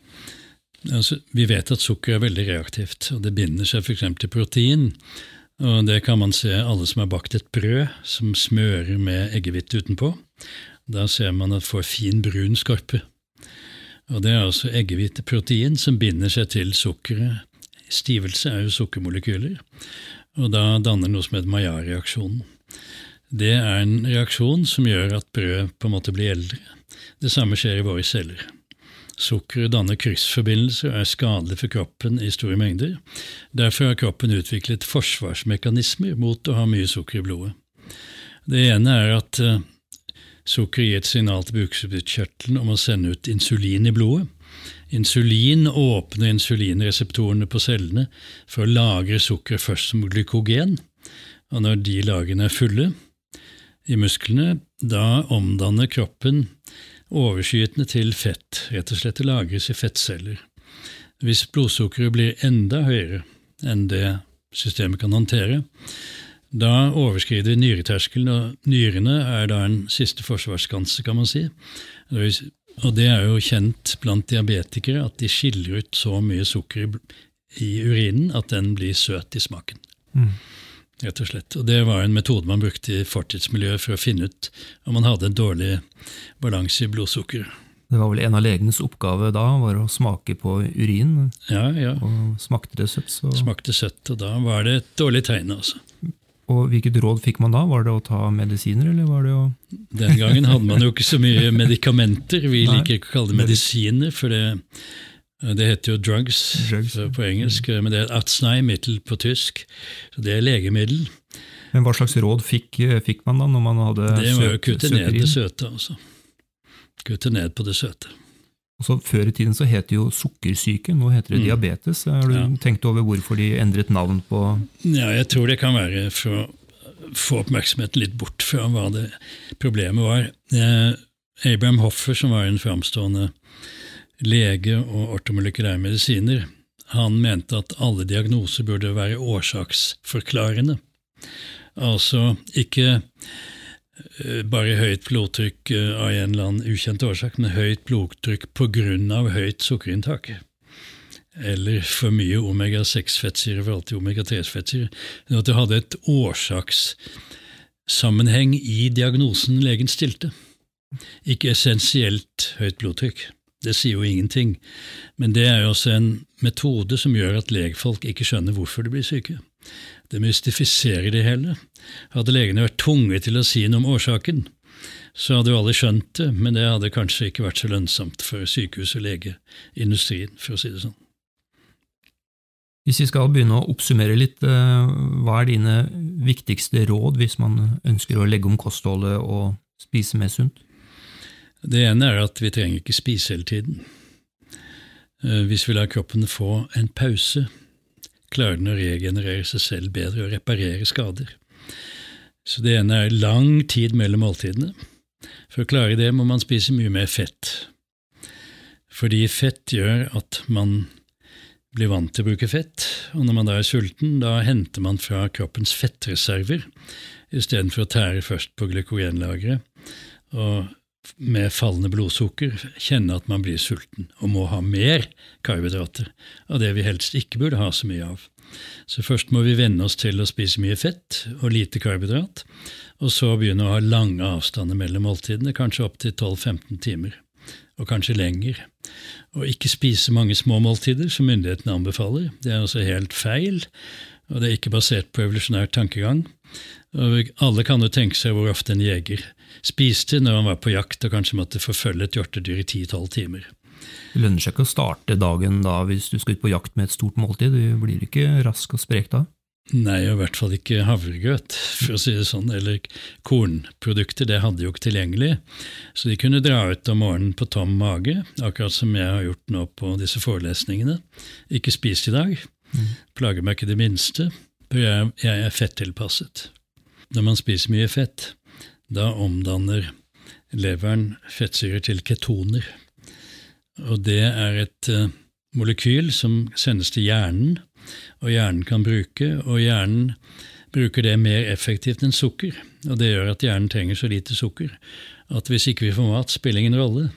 Altså, 0.92 1.20
vi 1.34 1.44
vet 1.44 1.70
at 1.70 1.82
sukker 1.82 2.14
er 2.14 2.24
veldig 2.24 2.46
reaktivt, 2.46 3.12
og 3.12 3.22
det 3.22 3.34
binder 3.34 3.66
seg 3.66 3.82
f.eks. 3.82 4.00
til 4.18 4.28
protein. 4.28 4.92
Og 5.60 5.86
Det 5.86 6.04
kan 6.04 6.18
man 6.18 6.32
se 6.32 6.54
alle 6.54 6.86
som 6.86 7.00
har 7.00 7.08
bakt 7.08 7.34
et 7.34 7.50
brød 7.52 7.88
som 8.04 8.32
smører 8.32 8.98
med 8.98 9.34
eggehvite 9.34 9.82
utenpå. 9.82 10.16
Da 10.88 11.06
ser 11.06 11.32
man 11.32 11.52
at 11.52 11.62
det 11.62 11.68
får 11.68 11.84
fin, 11.84 12.22
brun 12.22 12.54
skorpe. 12.54 13.02
Og 14.08 14.22
Det 14.22 14.30
er 14.30 14.46
altså 14.46 14.70
eggehviteprotein 14.70 15.76
som 15.76 15.98
binder 15.98 16.28
seg 16.28 16.48
til 16.54 16.72
sukkeret 16.72 17.47
Stivelse 17.88 18.50
er 18.52 18.64
jo 18.66 18.74
sukkermolekyler, 18.74 19.58
og 20.38 20.52
da 20.52 20.62
danner 20.84 21.10
noe 21.10 21.24
som 21.24 21.38
heter 21.38 21.50
Maillard-reaksjonen. 21.50 22.44
Det 23.28 23.52
er 23.58 23.82
en 23.82 24.06
reaksjon 24.08 24.64
som 24.68 24.86
gjør 24.88 25.18
at 25.18 25.26
brød 25.36 25.74
på 25.76 25.88
en 25.88 25.92
måte 25.92 26.14
blir 26.16 26.32
eldre. 26.32 26.60
Det 27.20 27.32
samme 27.32 27.58
skjer 27.58 27.80
i 27.80 27.84
våre 27.84 28.04
celler. 28.06 28.40
Sukkeret 29.18 29.72
danner 29.74 29.98
kryssforbindelser 29.98 30.92
og 30.92 31.00
er 31.00 31.08
skadelig 31.10 31.58
for 31.60 31.72
kroppen 31.72 32.20
i 32.22 32.30
store 32.32 32.56
mengder. 32.56 32.94
Derfor 33.50 33.90
har 33.90 33.98
kroppen 33.98 34.32
utviklet 34.36 34.86
forsvarsmekanismer 34.86 36.14
mot 36.16 36.48
å 36.48 36.56
ha 36.56 36.68
mye 36.70 36.86
sukker 36.88 37.20
i 37.20 37.26
blodet. 37.26 37.52
Det 38.48 38.68
ene 38.70 38.94
er 38.94 39.16
at 39.18 39.40
sukkeret 40.48 40.86
gir 40.86 41.02
et 41.02 41.10
signal 41.10 41.44
til 41.44 41.58
bukspyttkjertelen 41.58 42.60
om 42.62 42.72
å 42.72 42.80
sende 42.80 43.12
ut 43.12 43.28
insulin 43.28 43.90
i 43.90 43.92
blodet. 43.92 44.30
Insulin 44.94 45.66
åpner 45.68 46.32
insulinreseptorene 46.32 47.48
på 47.50 47.60
cellene 47.60 48.06
for 48.48 48.64
å 48.64 48.72
lagre 48.72 49.20
sukkeret 49.20 49.62
først 49.62 49.92
som 49.92 50.06
glykogen, 50.08 50.78
og 51.52 51.64
når 51.64 51.82
de 51.84 51.98
lagrene 52.04 52.48
er 52.48 52.54
fulle 52.54 52.90
i 53.88 53.96
musklene, 53.96 54.58
da 54.80 55.24
omdanner 55.32 55.88
kroppen 55.90 56.46
overskytende 57.08 57.88
til 57.88 58.12
fett, 58.16 58.66
rett 58.72 58.92
og 58.92 59.00
slett 59.00 59.24
lagres 59.24 59.70
i 59.72 59.76
fettceller. 59.76 60.40
Hvis 61.24 61.46
blodsukkeret 61.50 62.14
blir 62.14 62.46
enda 62.46 62.84
høyere 62.86 63.24
enn 63.66 63.88
det 63.90 64.18
systemet 64.54 65.00
kan 65.02 65.16
håndtere, 65.16 65.62
da 66.48 66.88
overskrider 66.96 67.58
nyreterskelen, 67.60 68.28
og 68.28 68.68
nyrene 68.68 69.18
er 69.20 69.48
da 69.50 69.64
en 69.66 69.82
siste 69.92 70.24
forsvarsskanse, 70.24 71.02
kan 71.04 71.18
man 71.18 71.28
si. 71.28 71.44
Og 72.84 72.94
det 72.96 73.08
er 73.10 73.26
jo 73.26 73.40
kjent 73.42 73.96
blant 74.02 74.28
diabetikere 74.30 75.06
at 75.06 75.18
de 75.22 75.30
skiller 75.30 75.80
ut 75.82 75.98
så 75.98 76.20
mye 76.24 76.46
sukker 76.46 76.88
i 77.58 77.70
urinen 77.82 78.32
at 78.36 78.52
den 78.52 78.74
blir 78.78 78.94
søt 78.96 79.36
i 79.36 79.42
smaken. 79.42 79.80
Mm. 80.14 80.32
Rett 81.02 81.22
og 81.22 81.30
slett. 81.30 81.56
Og 81.58 81.66
det 81.66 81.78
var 81.86 82.02
en 82.02 82.14
metode 82.14 82.48
man 82.48 82.62
brukte 82.62 83.00
i 83.00 83.06
fortidsmiljøet 83.06 83.82
for 83.84 83.94
å 83.94 84.00
finne 84.00 84.28
ut 84.28 84.50
om 84.88 84.98
man 84.98 85.06
hadde 85.06 85.30
en 85.30 85.38
dårlig 85.38 85.72
balanse 86.42 86.86
i 86.86 86.90
blodsukkeret. 86.90 87.64
Det 87.88 87.96
var 87.96 88.10
vel 88.12 88.20
en 88.20 88.34
av 88.36 88.42
legenes 88.44 88.82
oppgave 88.84 89.30
da, 89.32 89.46
var 89.62 89.78
å 89.80 89.86
smake 89.88 90.34
på 90.36 90.58
urin. 90.76 91.30
Ja, 91.48 91.70
ja. 91.72 91.94
Og 92.04 92.34
smakte 92.42 92.76
det 92.76 92.90
søtt, 92.92 93.08
så 93.08 93.32
Smakte 93.32 93.72
søtt, 93.72 94.02
og 94.12 94.18
da 94.20 94.34
var 94.44 94.66
det 94.66 94.74
et 94.82 94.90
dårlig 95.00 95.22
tegn, 95.30 95.54
altså. 95.56 95.80
Og 96.48 96.70
Hvilket 96.72 96.96
råd 97.04 97.18
fikk 97.24 97.40
man 97.44 97.52
da? 97.52 97.60
Var 97.68 97.82
det 97.84 97.92
å 97.92 98.00
ta 98.04 98.18
medisiner, 98.32 98.88
eller 98.94 99.04
var 99.04 99.26
det 99.26 99.34
å 99.36 99.42
Den 100.00 100.16
gangen 100.16 100.46
hadde 100.48 100.64
man 100.64 100.80
jo 100.80 100.92
ikke 100.94 101.04
så 101.04 101.18
mye 101.20 101.50
medikamenter. 101.62 102.40
Vi 102.48 102.62
Nei. 102.64 102.78
liker 102.78 102.96
ikke 102.98 103.10
å 103.10 103.14
kalle 103.18 103.34
det 103.34 103.40
medisiner, 103.42 104.10
for 104.16 104.32
det, 104.32 104.40
det 105.58 105.66
heter 105.74 105.92
jo 105.92 105.98
drugs, 106.08 106.40
drugs 106.70 106.96
på 107.16 107.26
engelsk. 107.28 107.68
Men 107.84 107.92
det 107.92 108.00
er 108.06 108.14
arzneimittel 108.16 109.00
på 109.04 109.18
tysk. 109.20 109.66
Så 110.14 110.24
det 110.24 110.38
er 110.38 110.46
legemiddel. 110.46 111.04
Men 111.74 111.84
Hva 111.84 111.92
slags 111.92 112.16
råd 112.16 112.40
fikk, 112.40 112.80
fikk 113.04 113.26
man 113.28 113.42
da, 113.42 113.50
når 113.52 113.60
man 113.68 113.82
hadde 113.90 114.08
søt, 114.08 114.24
Det 114.24 114.36
var 114.40 114.54
å 114.56 114.62
kutte 114.64 114.92
ned 114.94 115.12
det 115.20 115.28
søte. 115.28 115.68
altså. 115.68 115.98
Kutte 117.04 117.30
ned 117.32 117.52
på 117.56 117.64
det 117.68 117.76
søte. 117.76 118.08
Og 118.78 118.86
så 118.86 118.94
Før 119.02 119.26
i 119.26 119.34
tiden 119.34 119.56
så 119.58 119.66
het 119.66 119.88
det 119.90 119.96
jo 119.96 120.06
sukkersyke, 120.14 120.94
nå 120.94 121.10
heter 121.10 121.34
det 121.34 121.40
mm. 121.40 121.46
diabetes. 121.48 122.04
Har 122.06 122.28
du 122.30 122.36
ja. 122.36 122.46
tenkt 122.62 122.86
over 122.86 123.02
hvorfor 123.02 123.38
de 123.40 123.56
endret 123.58 123.90
navn 123.90 124.20
på 124.28 124.42
Ja, 124.84 125.10
Jeg 125.10 125.28
tror 125.34 125.50
det 125.50 125.58
kan 125.58 125.74
være 125.74 126.10
for 126.14 126.44
å 126.44 126.46
få 127.16 127.40
oppmerksomheten 127.42 128.02
litt 128.02 128.14
bort 128.20 128.44
fra 128.44 128.68
hva 128.70 128.86
det 128.94 129.08
problemet 129.58 130.04
var. 130.04 130.28
Eh, 130.54 130.92
Abraham 131.48 131.80
Hoffer, 131.82 132.14
som 132.14 132.34
var 132.34 132.46
en 132.46 132.60
framstående 132.60 133.30
lege 134.26 134.76
og 134.78 135.14
ortomolekylære 135.18 135.80
medisiner, 135.80 136.46
han 136.94 137.18
mente 137.20 137.58
at 137.58 137.74
alle 137.84 138.06
diagnoser 138.08 138.66
burde 138.66 138.94
være 138.96 139.18
årsaksforklarende. 139.20 140.78
Altså 141.78 142.36
ikke 142.58 143.00
bare 144.48 144.76
høyt 144.78 145.06
blodtrykk 145.08 145.72
eh, 145.74 145.94
av 145.94 146.10
en 146.10 146.34
eller 146.34 146.50
annen 146.50 146.68
ukjent 146.68 147.04
årsak, 147.04 147.38
men 147.38 147.54
høyt 147.56 147.84
blodtrykk 147.88 148.48
pga. 148.54 149.22
høyt 149.34 149.64
sukkerinntak. 149.64 150.30
Eller 151.38 151.82
for 151.86 152.10
mye 152.10 152.38
omega-6-fettsyre 152.38 153.62
i 153.62 153.64
forhold 153.64 153.86
til 153.90 154.00
omega-3-fettsyre. 154.00 154.88
At 155.30 155.46
det 155.46 155.54
hadde 155.54 155.76
et 155.76 155.96
årsaks 156.10 156.96
sammenheng 157.88 158.54
i 158.54 158.88
diagnosen 158.90 159.60
legen 159.62 159.88
stilte. 159.88 160.32
Ikke 161.24 161.52
essensielt 161.52 162.54
høyt 162.58 162.78
blodtrykk. 162.82 163.28
Det 163.64 163.74
sier 163.74 163.98
jo 163.98 164.06
ingenting, 164.06 164.56
men 165.18 165.32
det 165.34 165.48
er 165.50 165.62
jo 165.64 165.72
også 165.72 165.90
en 165.96 166.10
metode 166.42 166.98
som 166.98 167.16
gjør 167.16 167.40
at 167.40 167.50
legfolk 167.50 168.04
ikke 168.06 168.26
skjønner 168.26 168.54
hvorfor 168.54 168.86
de 168.86 168.92
blir 168.94 169.06
syke. 169.06 169.38
Det 170.08 170.20
mystifiserer 170.22 171.10
det 171.12 171.24
hele. 171.26 171.56
Hadde 172.14 172.32
legene 172.32 172.64
vært 172.64 172.78
tvunget 172.80 173.26
til 173.28 173.36
å 173.36 173.44
si 173.46 173.66
noe 173.68 173.82
om 173.82 173.90
årsaken, 173.96 174.46
så 175.18 175.40
hadde 175.40 175.52
jo 175.52 175.58
alle 175.58 175.74
skjønt 175.74 176.12
det, 176.20 176.30
men 176.36 176.54
det 176.54 176.64
hadde 176.68 176.92
kanskje 176.94 177.28
ikke 177.28 177.44
vært 177.48 177.62
så 177.62 177.70
lønnsomt 177.72 178.22
for 178.24 178.46
sykehus- 178.46 178.94
og 178.96 179.04
legeindustrien, 179.04 180.32
for 180.38 180.54
å 180.54 180.60
si 180.60 180.70
det 180.70 180.84
sånn. 180.84 180.96
Hvis 182.88 183.02
vi 183.02 183.08
skal 183.10 183.28
begynne 183.28 183.58
å 183.58 183.66
oppsummere 183.68 184.14
litt, 184.16 184.40
eh, 184.40 184.92
hva 185.20 185.42
er 185.42 185.50
dine 185.50 185.74
viktigste 186.24 186.86
råd 186.88 187.18
hvis 187.20 187.36
man 187.42 187.80
ønsker 187.84 188.16
å 188.16 188.28
legge 188.28 188.48
om 188.48 188.56
kostholdet 188.56 189.18
og 189.20 189.58
spise 189.82 190.16
mer 190.16 190.32
sunt? 190.32 190.62
Det 191.60 191.82
ene 191.84 192.08
er 192.08 192.22
at 192.22 192.40
vi 192.40 192.48
trenger 192.54 192.80
ikke 192.80 192.96
spise 192.96 193.34
hele 193.34 193.44
tiden. 193.44 193.82
Eh, 195.24 195.44
hvis 195.50 195.66
vi 195.68 195.74
lar 195.74 195.90
kroppen 195.90 196.24
få 196.24 196.68
en 196.78 196.88
pause, 196.88 197.48
klarer 198.34 198.60
den 198.60 198.72
å 198.72 198.76
regenerere 198.78 199.46
seg 199.48 199.64
selv 199.64 199.94
bedre 199.96 200.26
og 200.26 200.34
reparere 200.34 200.86
skader. 200.88 201.34
Så 202.48 202.62
det 202.64 202.78
ene 202.78 203.04
er 203.04 203.14
lang 203.14 203.66
tid 203.68 203.96
mellom 203.96 204.24
måltidene. 204.24 204.72
For 205.52 205.64
å 205.64 205.68
klare 205.68 205.98
det 205.98 206.12
må 206.16 206.24
man 206.28 206.40
spise 206.40 206.72
mye 206.76 206.92
mer 206.92 207.08
fett. 207.10 207.68
Fordi 208.88 209.26
fett 209.30 209.74
gjør 209.74 210.08
at 210.16 210.40
man 210.48 210.86
blir 211.76 211.90
vant 211.92 212.10
til 212.14 212.24
å 212.24 212.30
bruke 212.30 212.48
fett, 212.50 212.86
og 213.12 213.26
når 213.26 213.36
man 213.36 213.50
da 213.50 213.58
er 213.58 213.66
sulten, 213.66 214.16
da 214.22 214.38
henter 214.46 214.82
man 214.82 214.98
fra 215.02 215.26
kroppens 215.28 215.74
fettreserver 215.76 216.64
istedenfor 217.28 217.84
å 217.84 217.90
tære 217.92 218.24
først 218.24 218.54
på 218.56 218.70
glykogenlageret. 218.70 219.60
Og 220.32 220.70
med 221.16 221.52
fallende 221.54 221.90
blodsukker 221.92 222.54
kjenne 222.80 223.16
at 223.18 223.28
man 223.30 223.42
blir 223.44 223.58
sulten 223.60 224.08
og 224.18 224.32
må 224.32 224.46
ha 224.50 224.60
mer 224.64 225.06
karbohydrater 225.46 226.10
av 226.50 226.60
det 226.62 226.72
vi 226.76 226.84
helst 226.86 227.16
ikke 227.18 227.40
burde 227.42 227.60
ha 227.60 227.70
så 227.72 227.88
mye 227.88 228.10
av. 228.14 228.26
Så 228.88 229.04
først 229.04 229.32
må 229.34 229.42
vi 229.44 229.56
venne 229.58 229.84
oss 229.84 229.96
til 230.00 230.20
å 230.20 230.28
spise 230.28 230.60
mye 230.62 230.76
fett 230.78 231.24
og 231.40 231.52
lite 231.52 231.80
karbohydrat, 231.82 232.44
og 233.04 233.12
så 233.12 233.34
begynne 233.38 233.66
å 233.66 233.74
ha 233.74 233.80
lange 233.84 234.24
avstander 234.24 234.78
mellom 234.78 235.04
måltidene, 235.08 235.54
kanskje 235.56 235.84
opptil 235.86 236.14
12-15 236.14 236.80
timer, 236.84 237.18
og 237.78 237.90
kanskje 237.90 238.16
lenger. 238.18 238.62
Og 239.36 239.44
ikke 239.50 239.70
spise 239.70 240.14
mange 240.16 240.36
små 240.38 240.62
måltider, 240.64 241.10
som 241.12 241.28
myndighetene 241.28 241.76
anbefaler. 241.76 242.30
Det 242.42 242.54
er 242.54 242.64
altså 242.64 242.86
helt 242.86 243.12
feil, 243.14 243.60
og 244.32 244.40
det 244.40 244.48
er 244.48 244.56
ikke 244.56 244.72
basert 244.72 245.12
på 245.12 245.26
evolusjonær 245.26 245.68
tankegang. 245.72 246.24
Og 246.96 247.30
alle 247.44 247.64
kan 247.68 247.84
jo 247.84 247.92
tenke 247.92 248.16
seg 248.16 248.34
hvor 248.36 248.48
ofte 248.50 248.72
en 248.74 248.82
jeger 248.82 249.22
spiste 249.66 250.20
når 250.22 250.40
han 250.40 250.50
var 250.50 250.60
på 250.62 250.74
jakt 250.74 251.04
og 251.06 251.14
kanskje 251.14 251.38
måtte 251.40 251.62
forfølge 251.62 252.08
et 252.08 252.18
hjortedyr 252.18 252.62
i 252.62 252.66
10-12 252.66 253.08
timer. 253.14 253.48
Det 254.12 254.22
lønner 254.22 254.42
seg 254.42 254.54
ikke 254.54 254.66
å 254.66 254.74
starte 254.74 255.18
dagen 255.18 255.60
da 255.64 255.80
hvis 255.88 256.10
du 256.12 256.18
skal 256.18 256.36
ut 256.36 256.44
på 256.44 256.52
jakt 256.52 256.74
med 256.76 256.88
et 256.88 256.96
stort 256.96 257.18
måltid. 257.20 257.54
Du 257.54 257.82
blir 257.82 258.02
ikke 258.04 258.40
rask 258.46 258.74
og 258.74 258.82
sprek 258.82 259.10
da? 259.14 259.24
Nei, 259.76 260.00
og 260.08 260.14
i 260.14 260.18
hvert 260.22 260.38
fall 260.38 260.54
ikke 260.56 260.84
havregrøt, 260.88 261.52
for 261.76 261.98
å 261.98 262.00
si 262.00 262.14
det 262.16 262.24
sånn, 262.24 262.48
eller 262.56 262.78
kornprodukter. 263.28 264.24
Det 264.28 264.40
hadde 264.40 264.64
jo 264.64 264.72
ikke 264.72 264.86
tilgjengelig. 264.86 265.34
Så 265.92 266.08
de 266.08 266.16
kunne 266.20 266.40
dra 266.44 266.62
ut 266.72 266.88
om 266.88 267.02
morgenen 267.04 267.34
på 267.36 267.50
tom 267.52 267.74
mage, 267.76 268.16
akkurat 268.40 268.72
som 268.72 268.96
jeg 268.96 269.04
har 269.04 269.26
gjort 269.26 269.52
nå 269.52 269.66
på 269.76 269.92
disse 270.00 270.22
forelesningene. 270.24 270.96
Ikke 271.52 271.74
spist 271.74 272.08
i 272.08 272.16
dag. 272.16 272.32
Mm. 272.72 272.88
Plager 273.20 273.44
meg 273.44 273.58
ikke 273.58 273.68
det 273.68 273.76
minste, 273.80 274.30
for 274.72 274.80
jeg, 274.80 275.12
jeg 275.20 275.44
er 275.44 275.52
fettilpasset. 275.52 276.48
Når 277.12 277.28
man 277.28 277.36
spiser 277.40 277.72
mye 277.72 277.92
fett, 277.92 278.30
da 278.88 279.12
omdanner 279.12 279.90
leveren 280.52 281.16
fettsyrer 281.30 281.82
til 281.84 282.02
ketoner. 282.06 282.64
Og 283.86 284.02
det 284.06 284.22
er 284.26 284.62
et 284.64 284.90
uh, 284.90 285.10
molekyl 285.56 286.10
som 286.14 286.46
sendes 286.56 286.90
til 286.94 287.06
hjernen, 287.08 287.58
og 288.20 288.32
hjernen 288.32 288.64
kan 288.68 288.84
bruke, 288.84 289.36
og 289.44 289.60
hjernen 289.62 290.14
bruker 290.74 291.04
det 291.04 291.14
mer 291.20 291.46
effektivt 291.52 292.02
enn 292.04 292.12
sukker. 292.12 292.56
Og 292.88 292.98
det 293.00 293.12
gjør 293.12 293.32
at 293.32 293.44
hjernen 293.44 293.70
trenger 293.72 293.98
så 293.98 294.10
lite 294.10 294.36
sukker 294.36 294.74
at 295.28 295.48
hvis 295.50 295.68
ikke 295.70 295.88
vi 295.88 295.94
får 295.96 296.08
mat, 296.08 296.32
spiller 296.32 296.62
ingen 296.62 296.78
rolle. 296.78 297.08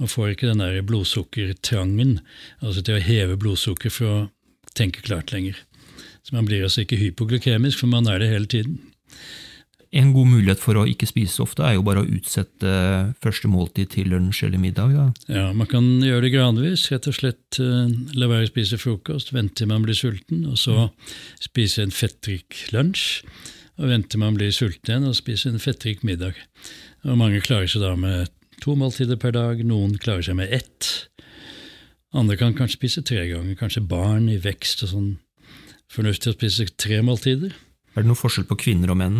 Man 0.00 0.10
får 0.10 0.34
ikke 0.34 0.50
den 0.50 0.60
der 0.60 0.82
blodsukkertrangen, 0.84 2.18
altså 2.60 2.82
til 2.84 2.98
å 2.98 3.04
heve 3.04 3.38
blodsukker 3.40 3.92
for 3.92 4.10
å 4.10 4.18
tenke 4.76 5.04
klart 5.06 5.32
lenger. 5.32 5.56
Så 6.24 6.36
man 6.36 6.48
blir 6.48 6.64
altså 6.66 6.84
ikke 6.84 7.00
hypoglykemisk, 7.00 7.80
for 7.80 7.90
man 7.92 8.08
er 8.10 8.20
det 8.20 8.30
hele 8.32 8.50
tiden. 8.50 8.80
En 9.94 10.10
god 10.10 10.26
mulighet 10.26 10.58
for 10.58 10.74
å 10.74 10.86
ikke 10.90 11.06
spise 11.06 11.38
ofte, 11.44 11.62
er 11.62 11.76
jo 11.76 11.84
bare 11.86 12.02
å 12.02 12.08
utsette 12.16 12.70
første 13.22 13.46
måltid 13.46 13.92
til 13.92 14.08
lunsj 14.10 14.42
eller 14.48 14.58
middag. 14.58 14.94
Da. 14.96 15.04
Ja, 15.30 15.44
Man 15.54 15.68
kan 15.70 15.86
gjøre 16.02 16.24
det 16.26 16.32
gradvis. 16.34 16.88
Rett 16.90 17.06
og 17.06 17.14
slett 17.14 17.60
uh, 17.62 17.86
la 18.18 18.26
være 18.30 18.48
å 18.48 18.50
spise 18.50 18.78
frokost, 18.80 19.30
vente 19.36 19.60
til 19.60 19.70
man 19.70 19.84
blir 19.86 19.94
sulten, 19.94 20.42
og 20.50 20.58
så 20.58 20.88
spise 21.42 21.84
en 21.84 21.94
fettrik 21.94 22.64
lunsj. 22.74 23.22
Og 23.78 23.90
vente 23.90 24.10
til 24.10 24.22
man 24.22 24.34
blir 24.34 24.50
sulten 24.54 24.90
igjen, 24.90 25.06
og 25.06 25.14
spise 25.18 25.52
en 25.52 25.62
fettrik 25.62 26.02
middag. 26.06 26.40
Og 27.06 27.18
Mange 27.20 27.42
klarer 27.44 27.70
seg 27.70 27.84
da 27.86 27.94
med 27.98 28.32
to 28.64 28.74
måltider 28.78 29.18
per 29.20 29.34
dag, 29.36 29.62
noen 29.62 29.94
klarer 30.02 30.26
seg 30.26 30.38
med 30.40 30.50
ett. 30.54 30.90
Andre 32.14 32.38
kan 32.40 32.54
kanskje 32.58 32.80
spise 32.80 33.04
tre 33.06 33.28
ganger, 33.30 33.54
kanskje 33.58 33.82
barn 33.86 34.26
i 34.30 34.40
vekst 34.42 34.82
og 34.86 34.90
sånn. 34.90 35.12
Fornuftig 35.94 36.32
å 36.32 36.36
spise 36.36 36.66
tre 36.78 36.98
måltider. 37.06 37.54
Er 37.94 38.02
det 38.02 38.10
noen 38.10 38.18
forskjell 38.18 38.46
på 38.48 38.58
kvinner 38.58 38.90
og 38.90 38.98
menn? 38.98 39.18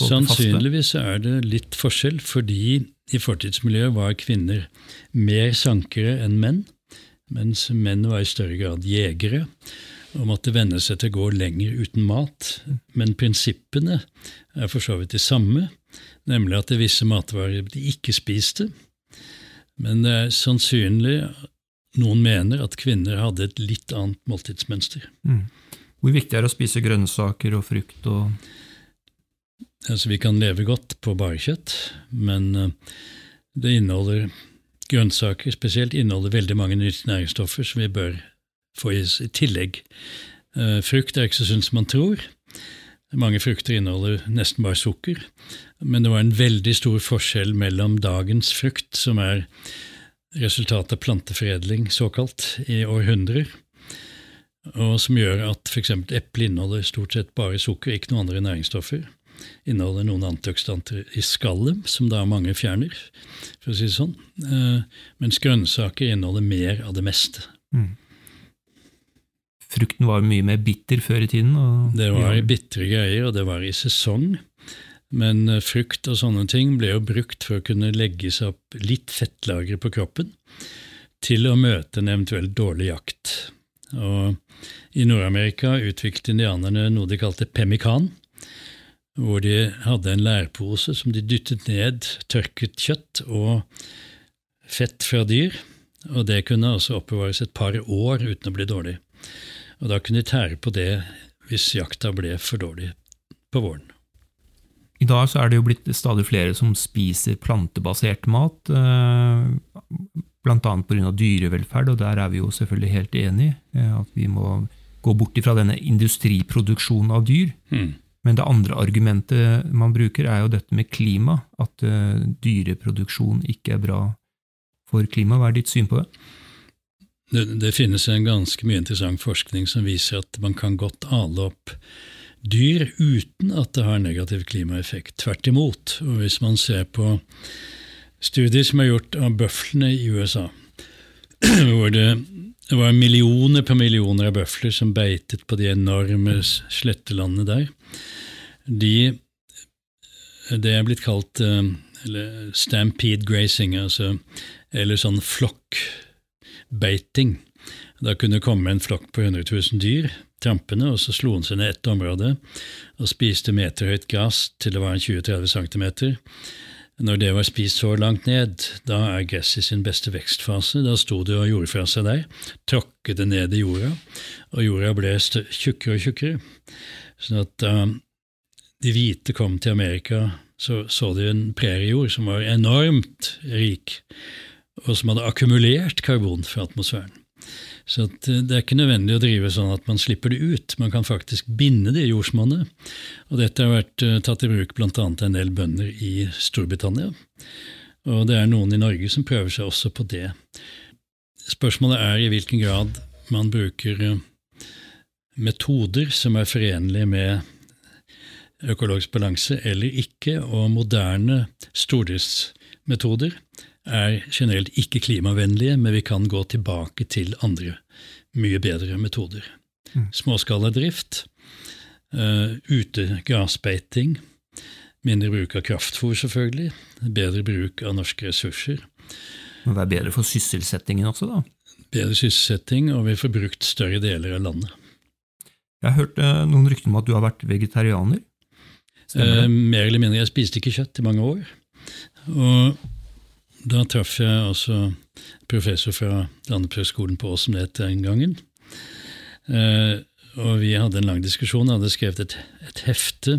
Sannsynligvis 0.00 0.94
er 0.96 1.20
det 1.20 1.34
litt 1.44 1.76
forskjell, 1.76 2.22
fordi 2.24 2.80
i 3.12 3.20
fortidsmiljøet 3.20 3.96
var 3.96 4.16
kvinner 4.20 4.66
mer 5.12 5.52
sankere 5.56 6.16
enn 6.24 6.38
menn, 6.40 6.62
mens 7.32 7.66
menn 7.72 8.06
var 8.08 8.24
i 8.24 8.28
større 8.28 8.56
grad 8.60 8.86
jegere 8.88 9.44
og 10.18 10.28
måtte 10.28 10.52
venne 10.52 10.80
seg 10.82 11.00
til 11.00 11.12
å 11.12 11.16
gå 11.16 11.28
lenger 11.36 11.76
uten 11.84 12.04
mat. 12.04 12.48
Men 12.96 13.14
prinsippene 13.18 14.02
er 14.56 14.72
for 14.72 14.84
så 14.84 14.98
vidt 15.00 15.14
de 15.14 15.20
samme, 15.22 15.68
nemlig 16.28 16.58
at 16.58 16.68
det 16.68 16.76
er 16.76 16.84
visse 16.84 17.08
matvarer 17.08 17.64
de 17.72 17.86
ikke 17.92 18.14
spiste. 18.16 18.68
Men 19.80 20.04
det 20.04 20.12
er 20.12 20.34
sannsynlig 20.36 21.16
noen 22.00 22.22
mener 22.24 22.62
at 22.64 22.78
kvinner 22.80 23.20
hadde 23.20 23.48
et 23.48 23.60
litt 23.60 23.92
annet 23.96 24.20
måltidsmønster. 24.28 25.08
Mm. 25.28 25.44
Hvor 26.02 26.14
viktig 26.16 26.34
er 26.34 26.42
det 26.42 26.50
å 26.50 26.56
spise 26.56 26.82
grønnsaker 26.82 27.54
og 27.54 27.64
frukt? 27.68 28.06
og 28.10 28.32
altså, 29.88 30.10
Vi 30.10 30.18
kan 30.18 30.40
leve 30.42 30.66
godt 30.66 30.98
på 31.00 31.14
bare 31.18 31.38
kjøtt, 31.38 31.76
men 32.10 32.54
eh, 32.58 32.96
det 33.54 33.76
inneholder 33.78 34.26
grønnsaker 34.90 35.54
spesielt 35.54 35.94
inneholder 35.94 36.34
veldig 36.34 36.58
mange 36.58 36.78
næringsstoffer 36.80 37.64
som 37.64 37.84
vi 37.84 37.88
bør 37.92 38.18
få 38.78 38.92
i 38.96 39.30
tillegg. 39.30 39.82
Eh, 40.58 40.80
frukt 40.84 41.16
er 41.16 41.28
ikke 41.28 41.40
så 41.40 41.48
sunt 41.52 41.68
som 41.68 41.78
man 41.78 41.88
tror. 41.88 42.20
Mange 43.12 43.40
frukter 43.44 43.76
inneholder 43.76 44.24
nesten 44.32 44.64
bare 44.64 44.78
sukker, 44.80 45.18
men 45.84 46.02
det 46.02 46.10
var 46.10 46.22
en 46.24 46.34
veldig 46.34 46.72
stor 46.76 47.00
forskjell 47.04 47.52
mellom 47.54 47.98
dagens 48.00 48.52
frukt, 48.56 48.88
som 48.96 49.20
er 49.20 49.44
resultatet 50.40 50.96
av 50.96 51.02
planteforedling, 51.04 51.90
såkalt, 51.92 52.56
i 52.64 52.86
århundrer, 52.88 53.50
og 54.70 54.94
som 55.02 55.18
gjør 55.18 55.42
at 55.50 55.70
f.eks. 55.70 55.90
eple 56.14 56.46
inneholder 56.46 56.84
stort 56.86 57.16
sett 57.16 57.32
bare 57.38 57.58
sukker, 57.60 57.94
ikke 57.94 58.12
noen 58.12 58.28
andre 58.28 58.42
næringsstoffer. 58.44 59.08
Inneholder 59.66 60.06
noen 60.06 60.26
antioksidanter 60.28 61.02
i 61.18 61.24
skallet, 61.26 61.82
som 61.90 62.10
da 62.12 62.22
mange 62.28 62.54
fjerner, 62.54 62.94
for 63.58 63.72
å 63.72 63.78
si 63.78 63.88
det 63.88 63.96
sånn. 63.96 64.14
Eh, 64.46 65.02
mens 65.22 65.40
grønnsaker 65.42 66.12
inneholder 66.12 66.46
mer 66.46 66.84
av 66.86 66.94
det 66.94 67.02
meste. 67.06 67.42
Mm. 67.74 67.96
Frukten 69.72 70.06
var 70.06 70.22
mye 70.26 70.44
mer 70.46 70.60
bitter 70.62 71.00
før 71.02 71.24
i 71.24 71.30
tiden? 71.32 71.56
det 71.96 72.10
var 72.12 72.36
ja. 72.36 72.44
bitre 72.46 72.86
greier, 72.86 73.26
og 73.30 73.34
det 73.34 73.46
var 73.48 73.64
i 73.64 73.72
sesong. 73.74 74.36
Men 75.12 75.42
eh, 75.48 75.62
frukt 75.64 76.06
og 76.08 76.20
sånne 76.20 76.46
ting 76.50 76.76
ble 76.78 76.94
jo 76.94 77.02
brukt 77.04 77.48
for 77.48 77.58
å 77.58 77.66
kunne 77.66 77.90
legge 77.96 78.30
seg 78.30 78.54
opp 78.54 78.78
litt 78.78 79.10
fettlagre 79.10 79.80
på 79.80 79.90
kroppen 79.98 80.30
til 81.22 81.46
å 81.50 81.58
møte 81.58 82.00
en 82.00 82.10
eventuelt 82.10 82.54
dårlig 82.58 82.92
jakt. 82.92 83.34
Og 83.92 84.36
I 84.96 85.06
Nord-Amerika 85.08 85.76
utviklet 85.80 86.32
indianerne 86.32 86.88
noe 86.94 87.08
de 87.10 87.18
kalte 87.20 87.48
pemmikan, 87.48 88.10
hvor 89.18 89.42
de 89.44 89.68
hadde 89.84 90.12
en 90.12 90.24
lærpose 90.24 90.94
som 90.96 91.12
de 91.12 91.20
dyttet 91.20 91.68
ned 91.68 92.06
tørket 92.32 92.78
kjøtt 92.80 93.24
og 93.26 93.62
fett 94.64 95.04
fra 95.04 95.26
dyr, 95.28 95.58
og 96.10 96.26
det 96.30 96.46
kunne 96.48 96.74
også 96.78 96.98
oppbevares 96.98 97.42
et 97.44 97.52
par 97.54 97.76
år 97.76 98.24
uten 98.24 98.48
å 98.50 98.56
bli 98.56 98.66
dårlig. 98.68 98.96
Og 99.82 99.92
da 99.92 100.00
kunne 100.00 100.22
de 100.22 100.30
tære 100.32 100.58
på 100.62 100.72
det 100.74 101.02
hvis 101.50 101.74
jakta 101.76 102.14
ble 102.16 102.38
for 102.40 102.62
dårlig 102.62 102.94
på 103.52 103.60
våren. 103.60 103.91
I 105.02 105.08
dag 105.08 105.30
så 105.30 105.42
er 105.42 105.50
det 105.50 105.58
jo 105.58 105.66
blitt 105.66 105.88
stadig 105.96 106.26
flere 106.28 106.54
som 106.54 106.74
spiser 106.78 107.38
plantebasert 107.42 108.28
mat. 108.30 108.70
Eh, 108.70 109.48
bl.a. 110.42 110.58
pga. 110.60 111.10
dyrevelferd, 111.18 111.90
og 111.92 111.98
der 112.02 112.20
er 112.22 112.30
vi 112.30 112.42
jo 112.42 112.52
selvfølgelig 112.54 112.92
helt 112.92 113.18
enig. 113.18 113.50
Eh, 113.74 113.92
at 113.98 114.14
vi 114.14 114.28
må 114.30 114.62
gå 115.02 115.14
bort 115.18 115.40
fra 115.42 115.56
denne 115.58 115.76
industriproduksjonen 115.78 117.10
av 117.14 117.26
dyr. 117.26 117.50
Mm. 117.74 117.90
Men 118.22 118.38
det 118.38 118.46
andre 118.46 118.78
argumentet 118.78 119.72
man 119.74 119.94
bruker, 119.94 120.28
er 120.30 120.44
jo 120.44 120.52
dette 120.52 120.74
med 120.78 120.90
klima. 120.94 121.40
At 121.58 121.82
uh, 121.82 122.22
dyreproduksjon 122.44 123.42
ikke 123.50 123.74
er 123.74 123.82
bra 123.82 124.00
for 124.86 125.08
klima. 125.10 125.40
Hva 125.40 125.50
er 125.50 125.58
ditt 125.58 125.72
syn 125.72 125.88
på 125.90 125.98
det? 125.98 126.06
det? 127.34 127.46
Det 127.64 127.72
finnes 127.74 128.06
en 128.06 128.28
ganske 128.28 128.68
mye 128.68 128.84
interessant 128.84 129.22
forskning 129.22 129.66
som 129.66 129.88
viser 129.88 130.22
at 130.22 130.38
man 130.44 130.54
kan 130.54 130.78
godt 130.78 131.10
ale 131.10 131.50
opp 131.50 131.74
dyr 132.42 132.90
uten 132.98 133.52
at 133.54 133.70
det 133.76 133.84
har 133.86 133.98
negativ 134.02 134.42
klimaeffekt. 134.50 135.14
Tvert 135.22 135.46
imot. 135.46 136.00
Og 136.04 136.14
hvis 136.22 136.40
man 136.42 136.56
ser 136.60 136.84
på 136.84 137.18
studier 138.22 138.64
som 138.66 138.80
er 138.82 138.90
gjort 138.90 139.16
av 139.18 139.36
bøflene 139.38 139.92
i 139.94 140.10
USA, 140.10 140.48
hvor 141.76 141.90
det, 141.94 142.08
var 142.72 142.92
millioner 142.96 143.62
på 143.66 143.74
millioner 143.76 144.26
av 144.30 144.34
bøfler 144.38 144.72
som 144.72 144.94
beitet 144.96 145.46
på 145.46 145.56
de 145.60 145.66
enorme 145.72 146.42
slettelandene 146.42 147.44
der, 147.44 147.66
de, 148.64 149.18
det 150.48 150.72
er 150.72 150.84
blitt 150.86 151.04
kalt 151.04 151.40
uh, 151.42 151.62
stampede 152.56 153.24
grazing, 153.28 153.76
altså, 153.76 154.18
eller 154.72 154.96
sånn 154.96 155.20
flokkbeiting. 155.22 157.36
Da 158.02 158.16
kunne 158.18 158.40
det 158.40 158.44
komme 158.44 158.72
en 158.72 158.82
flokk 158.82 159.12
på 159.14 159.22
100 159.22 159.44
000 159.46 159.80
dyr 159.82 160.10
trampene, 160.42 160.90
og 160.90 160.98
så 160.98 161.14
slo 161.14 161.36
han 161.36 161.46
seg 161.46 161.60
ned 161.60 161.76
ett 161.76 161.90
område 161.90 162.34
og 162.98 163.10
spiste 163.10 163.54
meterhøyt 163.54 164.08
gress 164.10 164.48
til 164.62 164.74
det 164.74 164.82
var 164.82 164.98
20-30 164.98 165.52
cm. 165.52 165.86
Når 167.02 167.18
det 167.22 167.30
var 167.34 167.46
spist 167.46 167.80
så 167.80 167.94
langt 167.96 168.26
ned, 168.26 168.66
da 168.86 168.98
er 169.14 169.28
gresset 169.30 169.62
i 169.62 169.66
sin 169.68 169.84
beste 169.86 170.12
vekstfase. 170.14 170.82
Da 170.84 170.96
sto 170.98 171.22
det 171.26 171.38
og 171.38 171.48
gjorde 171.48 171.70
fra 171.70 171.86
seg 171.88 172.06
der, 172.06 172.26
tråkket 172.68 173.22
det 173.22 173.28
ned 173.30 173.54
i 173.56 173.62
jorda, 173.62 173.94
og 174.52 174.66
jorda 174.66 174.92
ble 174.98 175.14
tjukkere 175.22 175.96
og 175.96 176.04
tjukkere. 176.04 176.42
Sånn 177.22 177.42
at 177.46 177.54
da 177.62 177.72
de 178.82 178.92
hvite 178.94 179.34
kom 179.34 179.60
til 179.62 179.76
Amerika, 179.78 180.24
så 180.58 180.84
så 180.90 181.14
de 181.14 181.30
en 181.30 181.42
præriejord 181.58 182.10
som 182.14 182.28
var 182.30 182.42
enormt 182.42 183.36
rik, 183.46 184.00
og 184.84 184.94
som 184.98 185.14
hadde 185.14 185.26
akkumulert 185.26 186.02
karbon 186.02 186.42
fra 186.46 186.66
atmosfæren. 186.66 187.21
Så 187.88 188.06
eh, 188.06 188.40
det 188.42 188.56
er 188.56 188.64
ikke 188.64 188.78
nødvendig 188.78 189.16
å 189.16 189.22
drive 189.22 189.50
sånn 189.52 189.72
at 189.74 189.86
man 189.90 190.00
slipper 190.00 190.32
det 190.32 190.40
ut. 190.40 190.76
Man 190.82 190.92
kan 190.94 191.06
faktisk 191.06 191.48
binde 191.58 191.94
det 191.94 192.06
i 192.06 192.12
jordsmonnet. 192.12 192.90
Og 193.30 193.40
dette 193.40 193.64
har 193.64 193.76
vært 193.80 194.06
uh, 194.06 194.18
tatt 194.24 194.44
i 194.46 194.50
bruk 194.52 194.74
bl.a. 194.78 194.90
en 195.06 195.38
del 195.38 195.52
bønder 195.54 195.88
i 195.92 196.28
Storbritannia. 196.36 197.12
Og 198.10 198.26
det 198.26 198.38
er 198.38 198.50
noen 198.50 198.74
i 198.74 198.80
Norge 198.82 199.10
som 199.12 199.26
prøver 199.26 199.50
seg 199.52 199.70
også 199.70 199.92
på 199.94 200.06
det. 200.10 200.32
Spørsmålet 201.42 202.02
er 202.02 202.22
i 202.22 202.30
hvilken 202.32 202.62
grad 202.62 203.02
man 203.34 203.50
bruker 203.52 204.02
uh, 204.02 204.20
metoder 205.36 206.10
som 206.14 206.36
er 206.36 206.48
forenlige 206.48 207.08
med 207.08 207.52
økologisk 208.62 209.10
balanse 209.14 209.58
eller 209.66 209.90
ikke, 210.02 210.36
og 210.38 210.70
moderne 210.70 211.46
stordriftsmetoder 211.74 213.34
er 213.86 214.20
generelt 214.30 214.70
ikke 214.78 215.02
klimavennlige, 215.02 215.76
men 215.76 215.94
vi 215.96 216.02
kan 216.06 216.28
gå 216.30 216.44
tilbake 216.44 217.06
til 217.10 217.34
andre, 217.42 217.76
mye 218.38 218.60
bedre 218.62 218.98
metoder. 219.00 219.44
Mm. 219.92 220.08
Småskaladrift, 220.14 221.24
uh, 222.14 222.58
utegrasbeiting, 222.70 224.18
mindre 225.02 225.32
bruk 225.32 225.56
av 225.58 225.66
kraftfôr, 225.66 226.14
selvfølgelig, 226.18 226.70
bedre 227.02 227.42
bruk 227.46 227.82
av 227.82 227.96
norske 227.98 228.30
ressurser. 228.30 228.84
Men 229.64 229.76
det 229.76 229.82
er 229.84 229.92
bedre 229.96 230.14
for 230.14 230.26
sysselsettingen 230.26 231.10
også, 231.10 231.28
da? 231.30 231.42
Bedre 231.92 232.14
sysselsetting, 232.16 232.92
og 232.94 233.06
vi 233.10 233.18
får 233.18 233.34
brukt 233.34 233.66
større 233.66 234.00
deler 234.02 234.38
av 234.38 234.46
landet. 234.46 234.78
Jeg 235.82 235.90
har 235.90 235.98
hørt 235.98 236.22
uh, 236.22 236.44
noen 236.46 236.70
rykter 236.70 236.92
om 236.92 237.00
at 237.00 237.08
du 237.08 237.16
har 237.16 237.24
vært 237.24 237.42
vegetarianer? 237.50 238.22
Uh, 239.12 239.44
mer 239.50 239.88
eller 239.88 240.00
mindre. 240.00 240.22
Jeg 240.22 240.30
spiste 240.30 240.62
ikke 240.62 240.72
kjøtt 240.72 241.02
i 241.02 241.04
mange 241.04 241.26
år. 241.26 241.42
Og 242.30 242.78
da 243.68 243.84
traff 243.86 244.18
jeg 244.20 244.46
også 244.48 244.78
professor 245.50 245.94
fra 245.94 246.24
Landbrukshøgskolen 246.50 247.18
på 247.20 247.34
Ås, 247.34 247.46
som 247.46 247.56
det 247.56 247.66
het 247.66 247.80
den 247.82 248.02
gangen. 248.04 248.36
Eh, 249.48 250.02
og 250.40 250.62
vi 250.62 250.72
hadde 250.78 251.00
en 251.00 251.08
lang 251.10 251.22
diskusjon. 251.22 251.68
Jeg 251.68 251.78
hadde 251.78 251.92
skrevet 251.92 252.24
et, 252.24 252.36
et, 252.64 252.84
hefte 252.88 253.38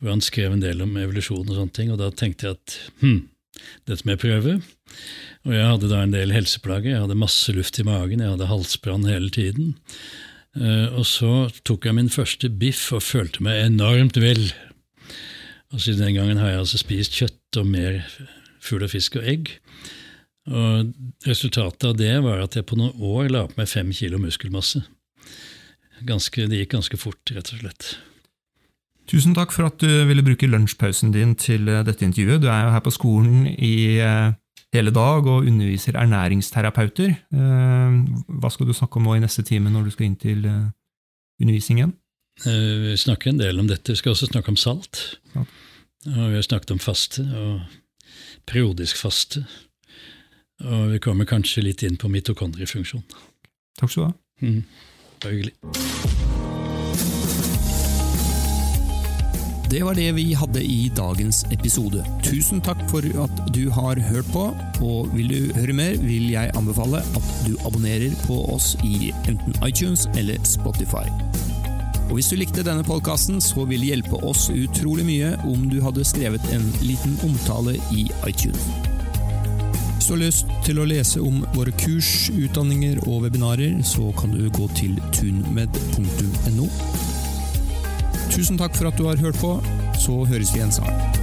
hvor 0.00 0.12
han 0.12 0.24
skrev 0.24 0.52
en 0.52 0.64
del 0.64 0.82
om 0.84 0.96
evolusjon 1.00 1.46
og 1.46 1.56
sånne 1.56 1.76
ting. 1.76 1.92
Og 1.94 2.00
da 2.00 2.10
tenkte 2.12 2.48
jeg 2.48 2.58
at 2.58 2.76
hm, 3.00 3.20
dette 3.88 4.04
må 4.04 4.16
jeg 4.16 4.22
prøve. 4.24 4.56
Og 5.46 5.54
jeg 5.54 5.68
hadde 5.70 5.90
da 5.92 6.02
en 6.02 6.14
del 6.14 6.34
helseplager. 6.34 6.92
Jeg 6.92 7.04
hadde 7.06 7.18
masse 7.18 7.54
luft 7.56 7.78
i 7.80 7.86
magen, 7.86 8.22
jeg 8.22 8.34
hadde 8.34 8.50
halsbrann 8.50 9.06
hele 9.08 9.30
tiden. 9.32 9.76
Eh, 10.58 10.88
og 10.92 11.06
så 11.08 11.46
tok 11.68 11.86
jeg 11.86 11.96
min 11.96 12.12
første 12.12 12.50
biff 12.50 12.90
og 12.96 13.04
følte 13.06 13.44
meg 13.46 13.62
enormt 13.68 14.18
vel. 14.20 14.48
Og 15.74 15.82
siden 15.82 16.04
den 16.04 16.18
gangen 16.18 16.42
har 16.42 16.52
jeg 16.52 16.64
altså 16.64 16.82
spist 16.82 17.16
kjøtt 17.16 17.60
og 17.60 17.70
mer 17.70 18.02
fugl 18.66 18.86
og 18.86 18.92
fisk 18.92 19.18
og 19.20 19.28
egg. 19.28 19.54
Og 20.46 20.92
Resultatet 21.26 21.88
av 21.88 21.96
det 21.98 22.12
var 22.22 22.44
at 22.44 22.54
jeg 22.54 22.66
på 22.68 22.78
noen 22.78 22.94
år 23.02 23.30
la 23.32 23.46
på 23.50 23.58
meg 23.58 23.70
fem 23.70 23.90
kilo 23.94 24.20
muskelmasse. 24.22 24.84
Ganske, 26.06 26.46
det 26.46 26.60
gikk 26.60 26.76
ganske 26.76 26.98
fort, 27.00 27.22
rett 27.32 27.50
og 27.54 27.64
slett. 27.64 27.96
Tusen 29.10 29.36
takk 29.36 29.52
for 29.54 29.68
at 29.68 29.78
du 29.78 29.88
ville 30.08 30.24
bruke 30.26 30.48
lunsjpausen 30.50 31.12
din 31.14 31.36
til 31.38 31.68
eh, 31.70 31.84
dette 31.86 32.04
intervjuet. 32.06 32.42
Du 32.42 32.48
er 32.50 32.66
jo 32.66 32.74
her 32.74 32.82
på 32.82 32.94
skolen 32.94 33.46
i 33.46 33.98
eh, 34.02 34.34
hele 34.74 34.92
dag 34.94 35.28
og 35.30 35.46
underviser 35.46 35.98
ernæringsterapeuter. 36.00 37.14
Eh, 37.14 38.00
hva 38.26 38.50
skal 38.50 38.66
du 38.66 38.74
snakke 38.74 38.98
om 38.98 39.06
nå 39.06 39.16
i 39.16 39.22
neste 39.22 39.46
time 39.46 39.70
når 39.70 39.86
du 39.86 39.94
skal 39.94 40.08
inn 40.08 40.18
til 40.20 40.42
undervisningen? 40.46 41.94
Vi 42.44 42.98
snakker 43.00 43.30
en 43.30 43.40
del 43.40 43.62
om 43.62 43.70
dette. 43.70 43.94
Vi 43.94 44.02
skal 44.02 44.12
også 44.12 44.28
snakke 44.28 44.52
om 44.52 44.58
salt. 44.60 45.20
Ja. 45.32 45.46
Og 46.10 46.26
vi 46.28 46.36
har 46.36 46.44
snakket 46.44 46.74
om 46.74 46.82
faste. 46.82 47.22
og 47.24 47.62
periodisk 48.46 48.96
faste. 49.00 49.44
Og 50.64 50.92
vi 50.94 51.02
kommer 51.04 51.28
kanskje 51.28 51.66
litt 51.66 51.82
inn 51.84 51.98
på 52.00 52.08
mitokondriefunksjon. 52.08 53.04
Takk 53.76 53.92
skal 53.92 54.02
du 54.02 54.08
ha. 54.08 54.14
Mm. 54.40 54.62
Det 55.20 55.28
var 55.28 55.36
hyggelig. 55.36 55.54
Det 59.66 59.82
var 59.82 59.94
det 59.98 60.12
vi 60.14 60.32
hadde 60.32 60.62
i 60.62 60.90
dagens 60.96 61.42
episode. 61.52 62.04
Tusen 62.22 62.62
takk 62.62 62.78
for 62.90 63.02
at 63.24 63.40
du 63.54 63.66
har 63.74 63.98
hørt 64.10 64.28
på, 64.32 64.44
og 64.86 65.10
vil 65.16 65.32
du 65.32 65.54
høre 65.58 65.74
mer, 65.74 65.98
vil 66.06 66.30
jeg 66.30 66.54
anbefale 66.54 67.02
at 67.02 67.32
du 67.48 67.56
abonnerer 67.66 68.14
på 68.28 68.38
oss 68.54 68.76
i 68.86 69.10
enten 69.26 69.58
iTunes 69.66 70.06
eller 70.14 70.38
Spotify. 70.46 71.10
Og 72.06 72.14
Hvis 72.14 72.28
du 72.30 72.36
likte 72.38 72.62
denne 72.62 72.86
podkasten, 72.86 73.40
så 73.42 73.64
vil 73.66 73.82
det 73.82 73.88
hjelpe 73.90 74.20
oss 74.28 74.46
utrolig 74.54 75.06
mye 75.08 75.32
om 75.50 75.66
du 75.70 75.80
hadde 75.82 76.06
skrevet 76.06 76.44
en 76.54 76.68
liten 76.86 77.16
omtale 77.26 77.74
i 77.90 78.06
iTunes. 78.28 78.68
Hvis 79.96 80.06
du 80.06 80.12
har 80.14 80.22
lyst 80.22 80.54
til 80.62 80.78
å 80.78 80.86
lese 80.86 81.18
om 81.18 81.42
våre 81.56 81.74
kurs, 81.82 82.30
utdanninger 82.30 83.02
og 83.08 83.24
webinarer, 83.26 83.80
så 83.82 84.12
kan 84.20 84.30
du 84.30 84.46
gå 84.54 84.68
til 84.78 84.94
tunmed.no. 85.18 86.70
Tusen 88.30 88.60
takk 88.60 88.78
for 88.78 88.92
at 88.92 88.98
du 89.00 89.08
har 89.10 89.18
hørt 89.18 89.42
på, 89.42 89.56
så 89.98 90.22
høres 90.30 90.54
vi 90.54 90.62
igjen 90.62 90.76
snart. 90.78 91.15